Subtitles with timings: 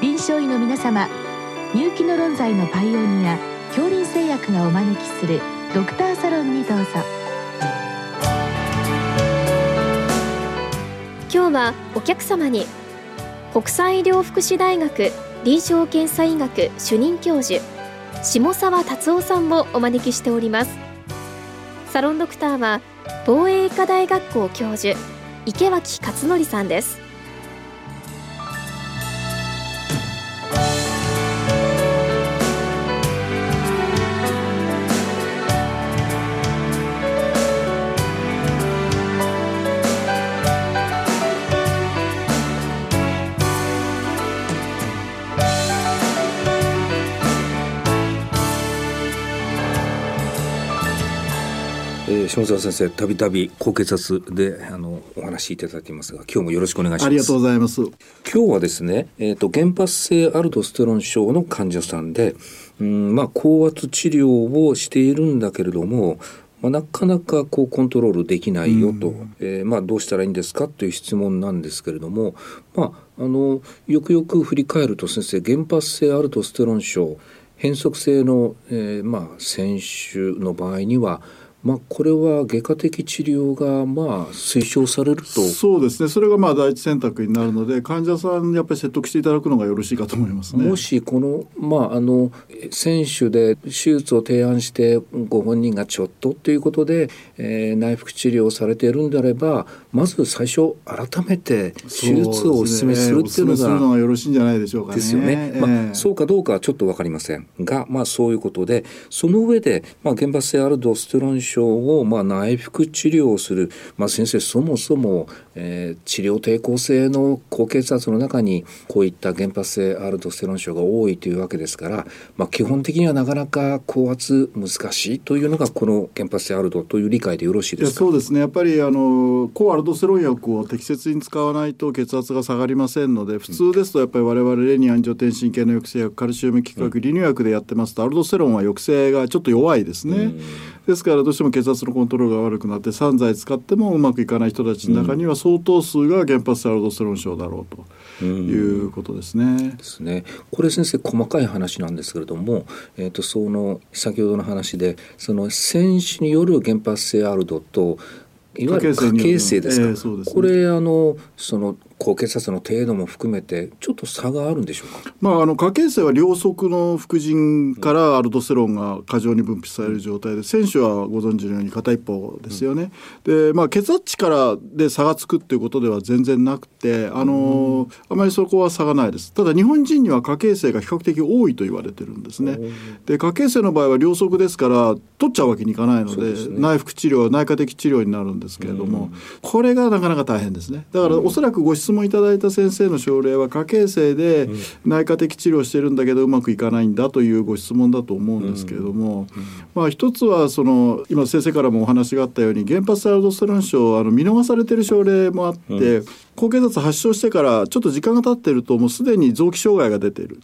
[0.00, 1.08] 臨床医の皆様
[1.74, 3.36] 入気の論剤のパイオニア
[3.70, 5.40] 恐林製薬がお招きする
[5.74, 6.84] ドクターサロンにどうぞ。
[11.34, 12.64] 今日はお客様に
[13.52, 15.10] 国際医療福祉大学
[15.42, 17.60] 臨床検査医学主任教授
[18.22, 20.70] 下沢達夫さんをお招きしております。
[21.90, 22.80] サロンドクターは
[23.26, 24.96] 防衛医科大学校教授
[25.44, 27.07] 池脇勝則さんです。
[52.10, 57.06] えー、下沢先生たびたび高血圧であのお話しいただいていますが今日もよろしくお願いします。
[57.06, 57.82] ありがとうございます。
[57.82, 62.34] 今日はですね、えーと、原発性アルドステロン症の患者さんで
[62.80, 66.18] うんまあ高圧治療をしているんだけれども
[66.62, 72.34] まあ、なかなかこうコントロールできないよと、うん、えー、まあ、どうしたらいいんですかという質問なんですけれども、
[72.74, 77.16] まあ、あのよくよく振り返ると先生原発性アルドステロン症
[77.58, 81.22] 変則性の、えーまあ、選手の場合には
[81.64, 85.42] まあ、これは外科的治療がまあ推奨されると。
[85.42, 86.08] そうですね。
[86.08, 90.64] それがまあ第一選択になるので患者さんやっぱり説得していただくのがよろしいかと思いますね。
[90.64, 92.30] もしこの,、まあ、あの
[92.70, 122.06] 選手で手術を提案してご本人がちょっとということで、えー、内服治療をされているんであればまず最初改めて手術をお勧めするっていうのが、ね、のがよろしいんじゃないでしょうか、ね、ですよね、まあ、えー、そうかどうかはちょっと分かりませんが、まあ、そういうことでその上で、まあ、原発性アルドステロン症をまあ内服治療をする、まあ、先生そもそも、えー、治療抵抗性の高血圧の中にこういった原発性アルドステロン症が多いというわけですから、
[122.36, 127.98] まあ、基本的にはなかなか高圧難しいというのがこの原発性アルドという理解でよろしいですか？
[127.98, 128.40] そうですね。
[128.40, 140.32] やっぱりあの高アルドステロン薬を適切に使わないと血圧が下がりませんので普通ですとやっぱり我々レニアンジョテンシン系の抑制薬カルシウム効くリニュー薬でやってますとアルドステロンは抑制がちょっと弱いですね。
[140.88, 147.76] ですからどうしても血圧のコントロールが悪くなって散剤使ってもうまくいかない人たちの中には相当数が原発性アルドステロン症だろう
[148.20, 149.74] ということですね。
[149.76, 150.24] ですね。
[150.50, 152.64] これ先生細かい話なんですけれども、
[152.96, 157.98] えっ、ー、とその先ほどの話でその選手による原発性アルドと
[158.56, 172.92] いわゆる過形成ですか、えーね、これあのその高血圧の程度も含めてちょっと差があるんでしょうか、まあ、あの過形成は両側の副腎からアルドステロンが過剰に分泌される状態で選手はご存知のように片一方ですよね。
[173.24, 179.32] で、まあ、血圧値からで差がつくっていうことでは全然なくてあの、あまりそこは差がないです。
[179.32, 182.58] ただ日本人には過形成が比較的多いと言われてるんですね。
[183.06, 189.10] で過形成の場合は両側ですから取っちゃうわけにいかないので、ね、内服治療内科的治療になるんですけれども、
[189.42, 190.86] これがなかなか大変ですね。
[190.92, 194.50] だからおそらくご質質問いただいた先生の症例は過形成で
[194.84, 199.26] 内科的治療してるんだけどうまくいかないんだというご質問だと思うんですけれども、
[199.74, 206.02] まあ一つはその今先生からもお話があったように原発アルドステロン症あの見逃されてる症例もあって、
[206.36, 210.40] 高血圧発症してからちょっと時間が経ってるともうすでに臓器障害が出ている、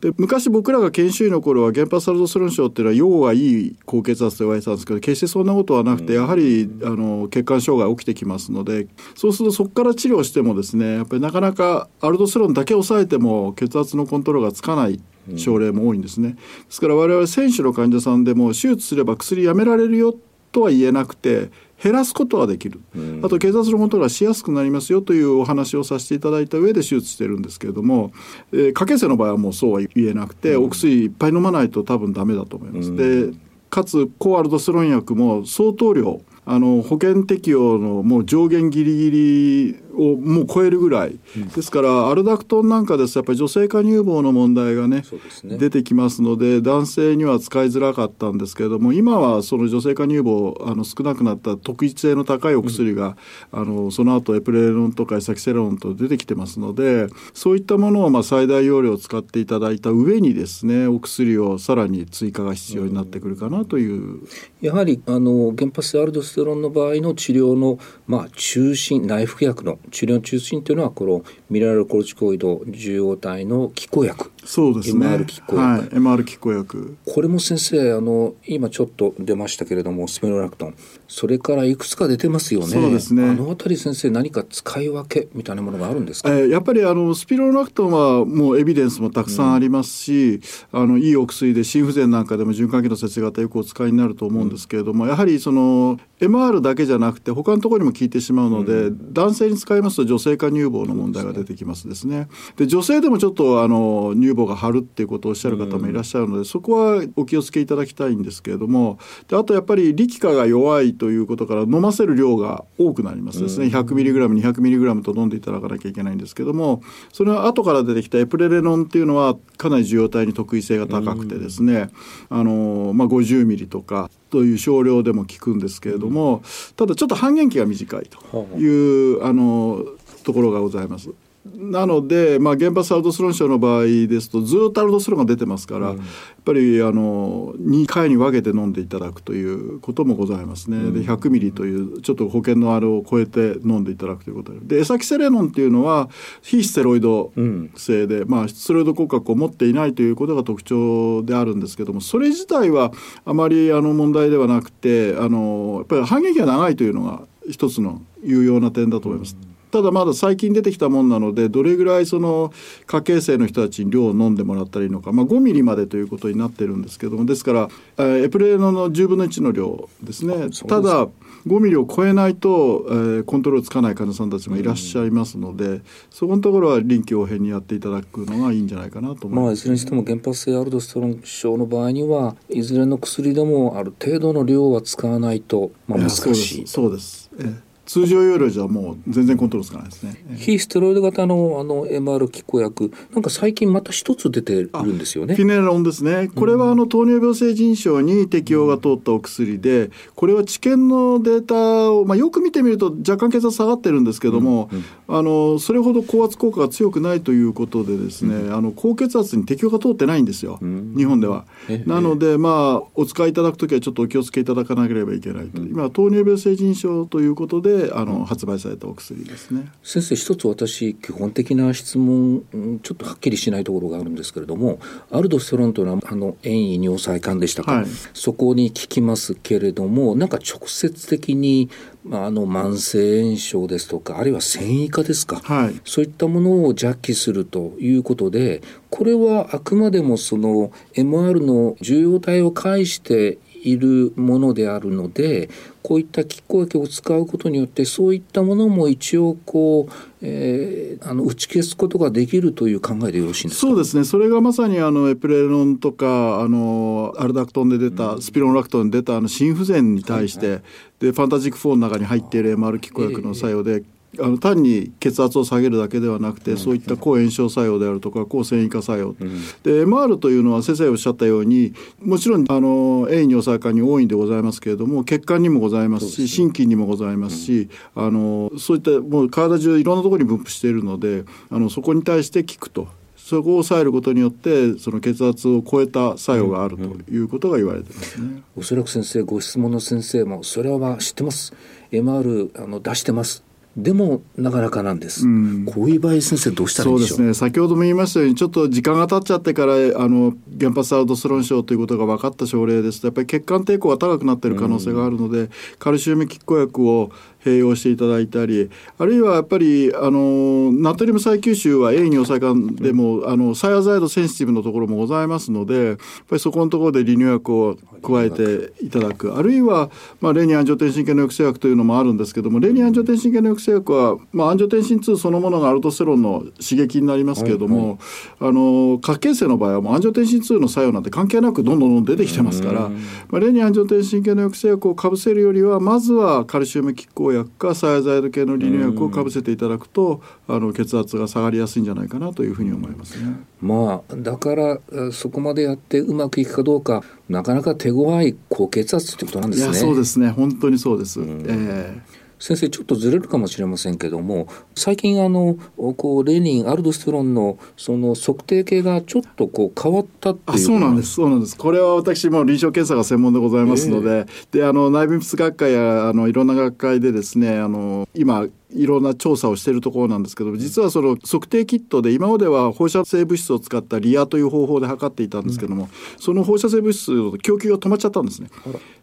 [0.00, 15.00] で昔僕らが研修医の頃は原発アルドステロン症っていうのは用がいい高血圧と言われてたんですけど決してそんなことはなくてやはりあの血管障害起きてきますのでそうするとそこから治療してもですねやっぱりなかなかアルドステロンだけ抑えても血圧のコントロールがつかない
[15.36, 16.32] 症例も多いんですね。
[16.32, 20.14] ですから我々選手の患者さんでも手術すれば薬やめられるよ
[20.52, 21.50] とは言えなくて
[21.82, 22.80] 減らすことはできる、
[23.22, 28.12] あと血圧のコントロールはしやすくなりますよというお話をさせていただいた上で手術してるんですけれども、
[28.52, 32.94] えー、過形成の場合はもうそうは言えなくて、お薬いっぱい飲まないと多分ダメだと思います。
[32.96, 33.32] で
[33.68, 45.02] かつ抗アルドステロン薬も相当量あの保険適用のもう上限ギリギリをもう超えるぐらい、うん、ですからアルダクトンなんかですとやっぱり女性化乳房の問題がね、
[45.44, 53.16] ね、出てきますので男性には使いづらかったんですけれども今はその女性化乳房あの少なくなった特異性の高いお薬が、
[53.52, 63.94] うん、あのその後エプレロンとかエサキセロンと出てきてますのでそういったものをまあ最大容量使っていただいた上にですねお薬をさらに追加が必要になってくるかなという。
[63.94, 64.28] うん、
[64.60, 75.06] やはりあの原発性アルドステロンの場合の治療の、まあ、中心内服薬の治療の中心というのはこのミラルコルチコイド受容体の拮抗薬そうですね。
[75.06, 80.74] MR 拮抗薬、はい、MR 拮抗薬これも先生あの今ちょっと出ましたけれどもスペロラクトン。
[81.08, 82.66] それからいくつか出てますよね。
[82.66, 83.28] そうですね。
[83.28, 90.40] あのあたり先生何か使い分けみたいなものがあるんですか、えーやっぱりあのスピロラクトンはもうエビデンスもたくさんありますし、
[90.72, 102.28] あのいいお薬で心不全なんかでも循環器の節型よくお使いになると思うんですけれども、やはりその MR だけじゃなくて他のところにも効いてしまうので、男性に使いますと女性化乳房の問題が出てきますですね。
[102.56, 121.90] で女性でもちょっとあの乳房が張るっていうことをおっしゃる方もいらっしゃるので、そこはお気をつけいただきたいんですけれどもであとやっぱり力化が弱いということから飲ませる量が多くなりますですね、100mg200mg と飲んでいただかなきゃいけないんですけどもそれは後から出てきたエプレレノンっていうのはかなり受容体に特異性が高くてですね、
[122.28, 126.42] あのまあ、50ミリとかという少量でも効くんですけれども、
[126.76, 129.84] ただちょっと半減期が短いという、あの
[130.24, 131.10] ところがございます。
[131.54, 135.96] なので、まあ、原発アルドステロン症の場合ですとずっとアルドステロンが出てますから、やっ
[136.44, 140.90] ぱりあの2回に分けて飲んでいただくということもございますね。
[140.92, 144.60] で100ミリというちょっと保険のあれを超えて飲んでいただくということで。
[144.62, 146.08] でエサキセレノンっていうのは
[146.42, 147.32] 非ステロイド
[147.76, 152.92] 性で、まあ、ステロイド効果を持っていないということが特徴であるんですけどもそれ自体は
[153.24, 159.36] あまりあの問題ではなくてあのやっぱり反撃が長いというのが一つの有用な点だと思います。
[159.76, 162.50] ただまだ最近出てきたもんなのでどれぐらいその
[162.86, 167.26] 家系生の人たちに量を飲んでもらったらいいのか、まあ、5ミリまでということになってるんですけども。
[167.26, 167.68] ですから
[167.98, 170.48] えーエプレーノの10分の1の量ですね。
[170.66, 171.08] ただ
[171.46, 179.60] 5ミリを超えないと、えーコントロールつかない患者さんたちもいらっしゃいますので、そこのところは臨機応変にやっていただくのがいいんじゃないかなと思いまあ、ます。
[179.60, 186.10] いずれにしても原発性アルドステロン症の場合にはいずれの薬でもある程度の量は使わないと、まあ、難い。
[186.10, 186.72] やそうでしいす。
[186.72, 190.22] そうです、えー通常用量じゃもう全然コントロールつかないですね。
[190.30, 196.28] えー非ステロイド型のあの MR 拮抗薬なんか最近また一つ出てるんですよねフィネロンですね。
[196.34, 204.68] これはあの糖尿病性腎症に適用が通ったお薬で、これは治験のデータを、まあ、よく見てみると若干血圧下がってるんですけども、
[205.08, 211.82] あのそれほど高圧効果が強くないということでですね、あの高血圧に適用が通ってないんですよ、日本ではえ。
[211.86, 215.62] なのでまあお使いいただくときはちょっとお気をつけいただかなければいけないと。
[215.62, 219.70] 今糖尿病性腎症ということであの発売されたお薬ですね。
[219.82, 224.78] 先生一つ私基本的な質問うんちょっとはっきりしないところがあるんですけれども
[225.10, 227.86] アルドステロンというのはあの遠位尿細管でしたか、はい。
[228.14, 231.70] そこに効きますけれどもなんか直接的に、
[232.04, 235.80] まあ、あの慢性炎症ですとかあるいは繊維化ですか、はい。
[235.84, 243.38] そういったものを弱気するということでこれはあくまでもその MR の受容体を介して
[243.70, 245.48] いるものであるので
[245.82, 249.92] こういった拮抗薬を使うことによってそういったものも一応こう、
[250.22, 253.68] えーあの打ち消すことができるという考えでよろしいんですか？
[253.68, 254.04] そうですね。
[254.04, 260.62] それがまさにあのエプレロンとかあのアルダクトンで出た、スピロンラクトンで出たあの心不全に対して、
[261.00, 263.82] でファンタジック4の中に入っている MR 拮抗薬の作用で、
[264.18, 269.14] あの単に血圧を下げるだけではなくて、そういった抗炎症作用であるとか抗繊維化作用、
[269.62, 282.88] で MR というのは先生おっしゃったようにもちろんあの遠位尿細管に多いんでございますけれども血管にもございますし心筋にもございますし、あのそういったもう体中いろんなところに分布しているのであのそこに対して効くと。
[283.16, 288.42] そこを抑えることによってその血圧を超えた作用があるということが言われてますね。
[288.56, 291.52] おそらく先生ご質問の先生もそれは知ってます。
[291.90, 293.42] MR あの出してます
[293.76, 295.64] でもなかなかなんです、うん。
[295.66, 297.16] こういう場合先生どうしたらいいんでしょう？
[297.18, 297.48] そうですね。
[297.48, 307.10] 先ほども言いましたようにちょっと時間が経っちゃってからあの原発アルドステロン症ということが分かった症例ですとやっぱり血管抵抗が高くなっている可能性があるので、カルシウム拮抗薬を
[307.46, 315.96] 併用していただいたりあるいはやっぱりあのナトリウム再吸収は A 尿細管でも、あのサイアザイドセンシティブのところもございますのでやっ
[316.28, 319.36] ぱりそこのところで利尿薬を加えていただく。
[319.36, 327.98] あるいは、まあ、レニアンジョテンシン系の抑制薬というのもあるんですけどもレニアンジョテンシン系の抑制薬は、まあ、アンジョテンシン2そのものがアルドステロンの刺激になりますけれども、
[328.40, 332.88] あの活形成の場合はもうアンジョテンシン2の作用なんて関係なくどんどんどんどん出てきてますから、
[333.28, 343.36] まあ、レニアンジョテンシン系の抑制薬をかぶせるよりはまずはカルシウム拮抗薬かサイアザイド系の利尿薬をかぶせていただくとあの血圧が下がりやすいんじゃないかなというふうに思いますね。
[343.60, 350.30] まあだからえそこまでやってうまくいくかどうかなかなか手強い高血圧ってことなんでいやすねそうですね。
[350.30, 351.20] 本当にそうです。
[351.20, 355.56] ええ先生ちょっとずれるかもしれませんけども最近あの
[355.96, 361.14] こうレニンアルドステロンのその測定系がちょっとこう変わったっていうあそうなんです。
[361.14, 361.56] そうなんです。
[361.56, 378.48] これは私も臨床検査が専門でございますので,、であの内分泌学会やあのいろんな学会でですねあの今いろんな調査をしているところなんですけど実はその測定キットで今までは放射性物質を使ったリアという方法で測っていたんですけども、うん、その放射性物質の供給が止まっちゃったんですね。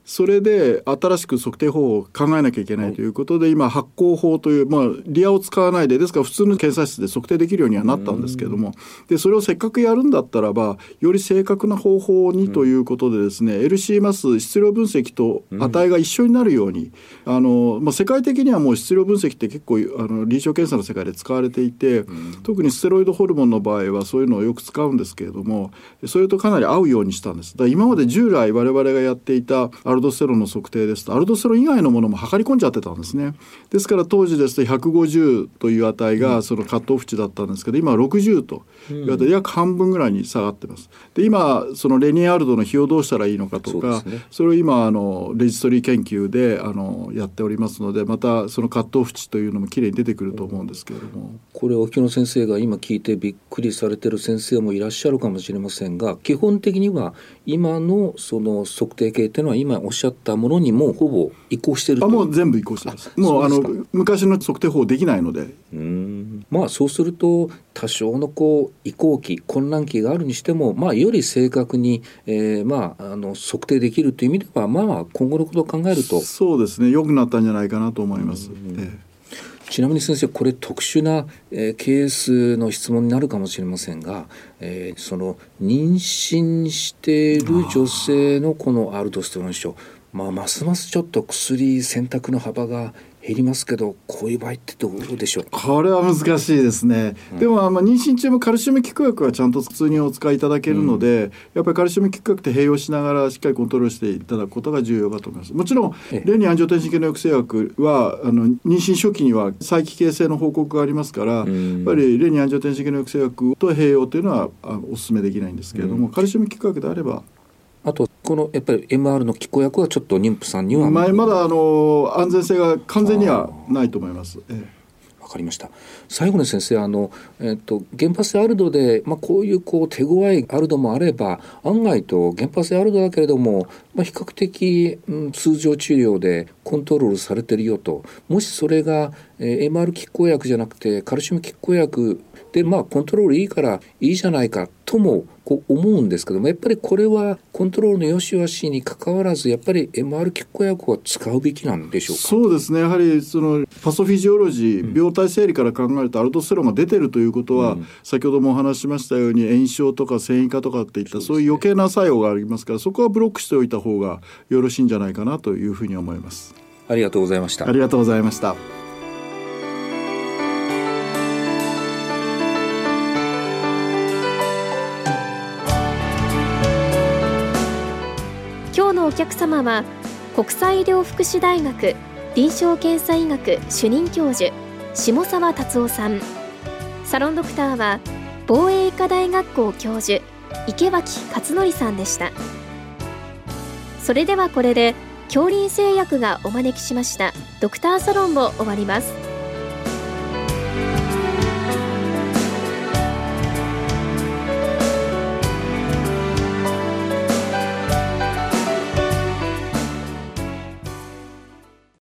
[0.05, 8.73] それで新しく測定方法を考えなきゃいけないということで、はい、今発光法という、まあ、リアを使わないでですから普通の検査室で測定できるようにはなったんですけども
[9.09, 16.91] でそれをせっかくやるんだったらばより正確な方法にということでですね、うん、LC マス質量分析と値が一緒になるように、
[17.25, 25.71] うん、あのまあ、世界的にはもう質量分析って結構あの臨床検査の世界で使われていて、うん、特にステロイドホルモンの場合はそういうのをよく使うんですけれども
[26.05, 27.57] それとかなり合うようにしたんです。
[27.57, 33.33] だ今まで従来我々がやっていたアルドステロンの測定ですとアルドステロン以外のものも測り込んじゃってたんですね。
[33.69, 40.89] ですから当時ですと150という値がそのカットオフ値だったんですけど今は60という値で約半分ぐらいに下がってます。
[41.13, 51.31] で今そのレニアルドの比をどうしたらいいのかとかそ,、ね、それを今あのレジストリー研究であのやっておりますのでまたそのカットオフ値というのもきれいに出てくると思うんですけれども。
[51.53, 57.13] これ沖野先生が今聞いてびっくりされてる先生もいらっしゃるかもしれませんが基本的には
[57.45, 63.11] 今のその測定計っていうのは今おっしゃったものにもほぼ移行してるあもう全部移行してます。
[63.17, 63.61] もうあの
[63.91, 65.53] 昔の測定法できないので。
[65.73, 66.45] うん。
[66.49, 76.21] まあそうすると多少のこう移行期混乱期があるにしてもまあより正確に、えー、まああの測定できるという意味ではまあ今後のことを考えると。
[76.21, 76.89] そうですね。
[76.89, 78.51] 良くなったんじゃないかなと思います。
[78.77, 79.12] ええ
[79.73, 84.27] ちなみに先生これ特殊な、えー、ケースの質問になるかもしれませんが、
[84.59, 89.75] えー、その妊娠している女性のこのアルドステロン症。
[90.11, 92.93] まあ、ますますちょっと薬選択の幅が
[93.25, 105.53] 減りますけどこういう場合ってどうでしょうこれは難しいですね、うん、でもまあ妊娠中もカルシウム効く薬はちゃんと普通にお使いいただけるので、うん、やっぱりカルシウム効く薬って併用しながらしっかりコントロールしていただくことが重要かと思います。
[105.53, 117.23] もちろんレニアンジオテンシン系の抑制薬はあの妊娠初期には再帰形成の報告がありますから、うん、やっぱりレニアンジオテンシン系の抑制薬と併用というのはあお勧めできないんですけれども、カルシウム効く薬であれば
[117.85, 120.89] あとこのやっぱり MR の気候薬はちょっと妊婦さんには。
[120.89, 124.39] ままだあの安全性が完全にはないと思います。
[124.49, 124.83] ええ。
[125.23, 125.69] わかりました。
[126.09, 127.09] 最後に先生あの、
[127.39, 138.03] えっと、原発性アルドで、まあ、こういうこう手強いアルドもあれば案外と原発性アルドだけれども、まあ、比較的、うん、通常治療でコントロールされてるよと。
[138.27, 152.21] もしそれが、えー、MR 拮抗薬じゃなくてカルシウム拮抗薬でまあコントロールいいからいいじゃないかともこう思うんですけどもやっぱりこれはコントロールの良し悪しにかかわらずやっぱり MR 拮抗薬を使うべきなんでしょうか？
[152.21, 152.81] そうですね。
[152.81, 166.52] やはりそのパソフィジオロジー、うん、病態生理から考えるとアルドステロンが出てるということは、うん、先ほどもお話ししましたように炎症とか繊維化とかっていったそういう余計な作用がありますからそこはブロックしておいた方がよろしいんじゃないかなというふうに思います
[166.87, 167.67] ありがとうございました。
[167.67, 168.55] ありがとうございました。
[179.03, 179.83] のお客様は
[180.33, 181.93] 国際医療福祉大学
[182.35, 184.51] 臨床検査医学主任教授
[184.93, 186.21] 下沢達夫さん。
[187.03, 187.99] サロンドクターは
[188.47, 190.23] 防衛医科大学校教授
[190.67, 192.31] 池脇勝則さんでした。
[194.01, 194.95] それではこれで
[195.33, 197.33] 恐林製薬がお招きしました。
[197.59, 199.22] ドクターサロンも終わります。